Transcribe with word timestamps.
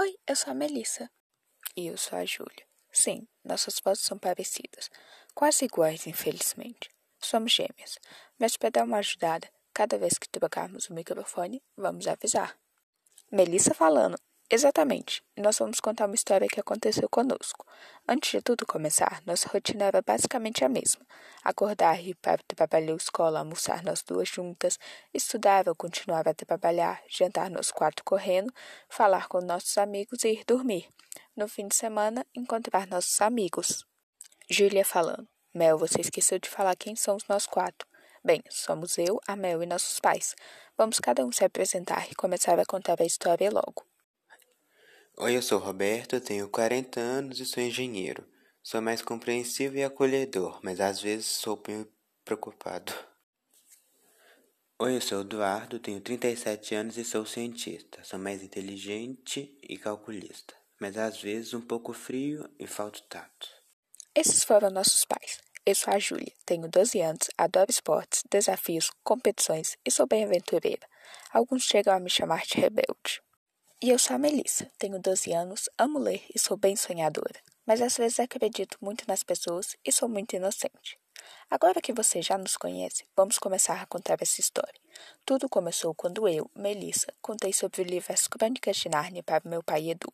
Oi, 0.00 0.16
eu 0.26 0.34
sou 0.34 0.52
a 0.52 0.54
Melissa. 0.54 1.10
E 1.76 1.88
eu 1.88 1.98
sou 1.98 2.18
a 2.18 2.24
Júlia. 2.24 2.66
Sim, 2.90 3.28
nossas 3.44 3.78
vozes 3.84 4.02
são 4.02 4.16
parecidas, 4.18 4.88
quase 5.34 5.66
iguais, 5.66 6.06
infelizmente. 6.06 6.88
Somos 7.18 7.52
gêmeas, 7.52 7.98
mas 8.38 8.56
para 8.56 8.70
dar 8.70 8.84
uma 8.84 8.96
ajudada, 8.96 9.46
cada 9.74 9.98
vez 9.98 10.16
que 10.16 10.26
trocarmos 10.26 10.88
o 10.88 10.94
microfone, 10.94 11.62
vamos 11.76 12.06
avisar. 12.06 12.58
Melissa 13.30 13.74
falando. 13.74 14.18
Exatamente. 14.52 15.22
Nós 15.36 15.58
vamos 15.58 15.78
contar 15.78 16.06
uma 16.06 16.14
história 16.16 16.48
que 16.48 16.58
aconteceu 16.58 17.08
conosco. 17.08 17.64
Antes 18.08 18.32
de 18.32 18.42
tudo 18.42 18.66
começar, 18.66 19.22
nossa 19.24 19.48
rotina 19.48 19.84
era 19.84 20.02
basicamente 20.02 20.64
a 20.64 20.68
mesma. 20.68 21.06
Acordar, 21.44 22.02
ir 22.04 22.16
para 22.16 22.42
ou 22.90 22.96
escola, 22.96 23.38
almoçar 23.38 23.84
nós 23.84 24.02
duas 24.02 24.28
juntas, 24.28 24.76
estudar 25.14 25.68
ou 25.68 25.76
continuar 25.76 26.26
a 26.26 26.34
trabalhar, 26.34 27.00
jantar 27.08 27.48
nós 27.48 27.70
quatro 27.70 28.04
correndo, 28.04 28.52
falar 28.88 29.28
com 29.28 29.40
nossos 29.40 29.78
amigos 29.78 30.24
e 30.24 30.30
ir 30.30 30.44
dormir. 30.44 30.88
No 31.36 31.46
fim 31.46 31.68
de 31.68 31.76
semana, 31.76 32.26
encontrar 32.34 32.88
nossos 32.88 33.20
amigos. 33.20 33.86
Júlia 34.50 34.84
falando. 34.84 35.28
Mel, 35.54 35.78
você 35.78 36.00
esqueceu 36.00 36.40
de 36.40 36.48
falar 36.48 36.74
quem 36.74 36.96
são 36.96 37.14
os 37.14 37.28
nós 37.28 37.46
quatro. 37.46 37.86
Bem, 38.24 38.42
somos 38.50 38.98
eu, 38.98 39.20
a 39.28 39.36
Mel 39.36 39.62
e 39.62 39.66
nossos 39.66 40.00
pais. 40.00 40.34
Vamos 40.76 40.98
cada 40.98 41.24
um 41.24 41.30
se 41.30 41.44
apresentar 41.44 42.10
e 42.10 42.16
começar 42.16 42.58
a 42.58 42.66
contar 42.66 43.00
a 43.00 43.06
história 43.06 43.48
logo. 43.48 43.89
Oi, 45.22 45.36
eu 45.36 45.42
sou 45.42 45.58
Roberto, 45.58 46.18
tenho 46.18 46.48
40 46.48 46.98
anos 46.98 47.40
e 47.40 47.44
sou 47.44 47.62
engenheiro. 47.62 48.26
Sou 48.62 48.80
mais 48.80 49.02
compreensivo 49.02 49.76
e 49.76 49.84
acolhedor, 49.84 50.58
mas 50.62 50.80
às 50.80 51.02
vezes 51.02 51.26
sou 51.26 51.62
meio 51.68 51.86
preocupado. 52.24 52.90
Oi, 54.78 54.96
eu 54.96 55.00
sou 55.02 55.20
Eduardo, 55.20 55.78
tenho 55.78 56.00
37 56.00 56.74
anos 56.74 56.96
e 56.96 57.04
sou 57.04 57.26
cientista. 57.26 58.02
Sou 58.02 58.18
mais 58.18 58.42
inteligente 58.42 59.58
e 59.62 59.76
calculista, 59.76 60.54
mas 60.80 60.96
às 60.96 61.20
vezes 61.20 61.52
um 61.52 61.60
pouco 61.60 61.92
frio 61.92 62.48
e 62.58 62.66
falta 62.66 63.02
tato. 63.06 63.46
Esses 64.14 64.42
foram 64.42 64.70
nossos 64.70 65.04
pais. 65.04 65.38
Eu 65.66 65.74
sou 65.74 65.92
a 65.92 65.98
Júlia, 65.98 66.32
tenho 66.46 66.66
12 66.66 66.98
anos, 66.98 67.28
adoro 67.36 67.70
esportes, 67.70 68.22
desafios, 68.30 68.90
competições 69.04 69.76
e 69.84 69.90
sou 69.90 70.06
bem 70.06 70.24
aventureira. 70.24 70.88
Alguns 71.30 71.64
chegam 71.64 71.94
a 71.94 72.00
me 72.00 72.08
chamar 72.08 72.40
de 72.46 72.54
rebelde. 72.54 73.20
E 73.82 73.88
eu 73.88 73.98
sou 73.98 74.14
a 74.14 74.18
Melissa, 74.18 74.70
tenho 74.76 74.98
12 74.98 75.32
anos, 75.32 75.70
amo 75.78 75.98
ler 75.98 76.22
e 76.34 76.38
sou 76.38 76.54
bem 76.54 76.76
sonhadora, 76.76 77.40
mas 77.64 77.80
às 77.80 77.96
vezes 77.96 78.20
acredito 78.20 78.76
muito 78.78 79.04
nas 79.08 79.22
pessoas 79.22 79.74
e 79.82 79.90
sou 79.90 80.06
muito 80.06 80.36
inocente. 80.36 80.98
Agora 81.48 81.80
que 81.80 81.90
você 81.90 82.20
já 82.20 82.36
nos 82.36 82.58
conhece, 82.58 83.06
vamos 83.16 83.38
começar 83.38 83.80
a 83.80 83.86
contar 83.86 84.18
essa 84.20 84.38
história. 84.38 84.78
Tudo 85.24 85.48
começou 85.48 85.94
quando 85.94 86.28
eu, 86.28 86.50
Melissa, 86.54 87.06
contei 87.22 87.54
sobre 87.54 87.80
o 87.80 87.84
livro 87.84 88.12
As 88.12 88.28
Crônicas 88.28 88.76
de 88.76 88.90
Nárnia 88.90 89.22
para 89.22 89.48
meu 89.48 89.62
pai 89.62 89.88
Edu. 89.88 90.12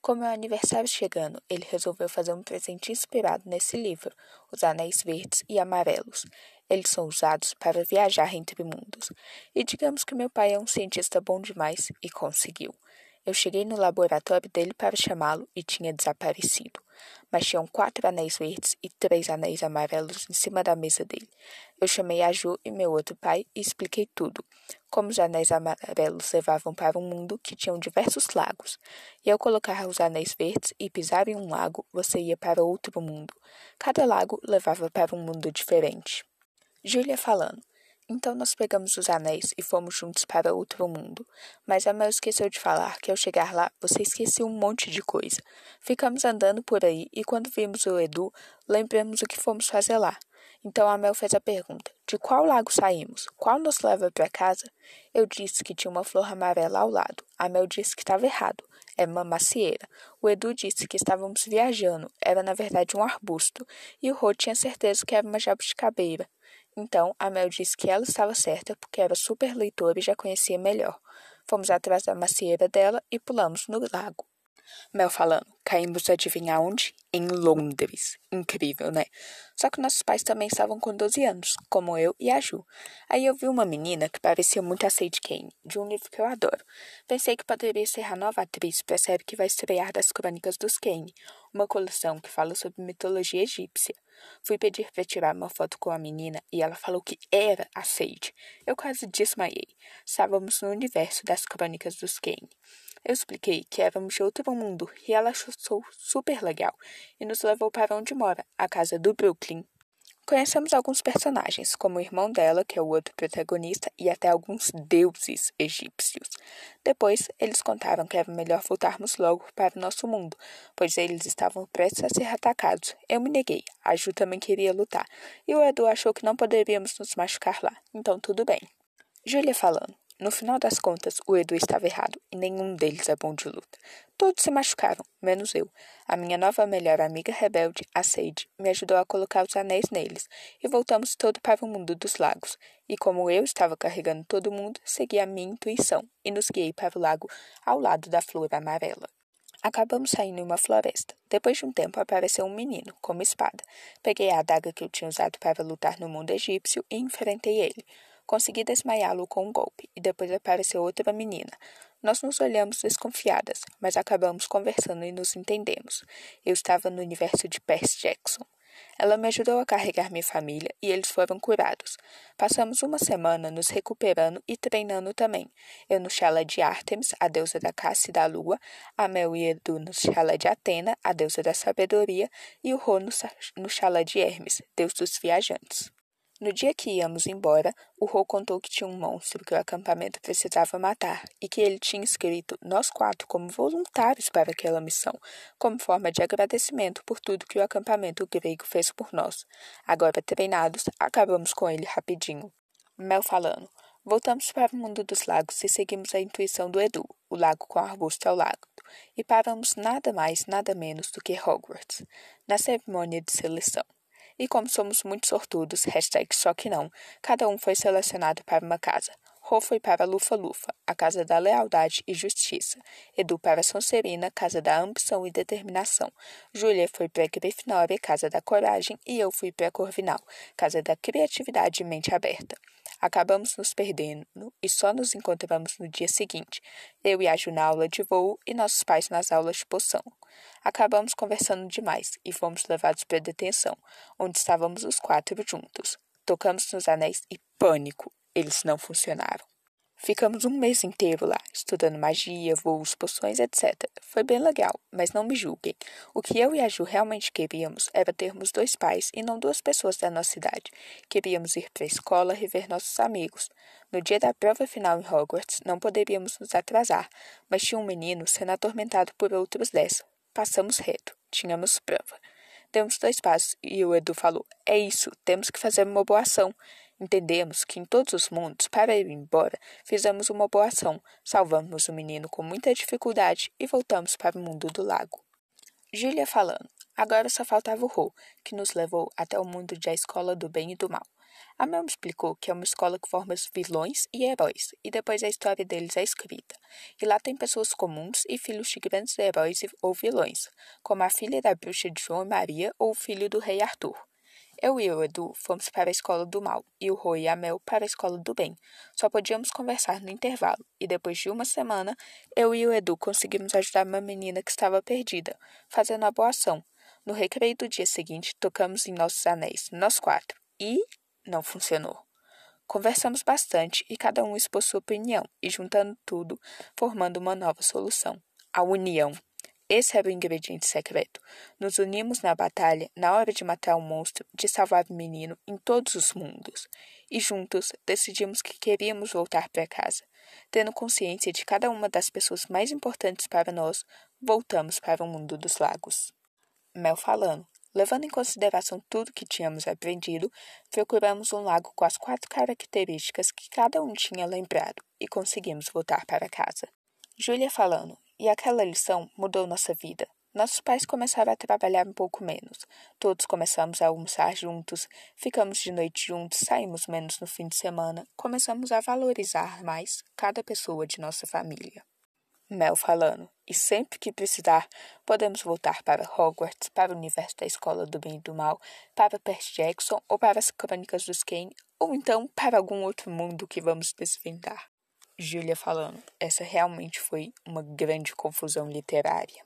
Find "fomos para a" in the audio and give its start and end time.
305.36-305.92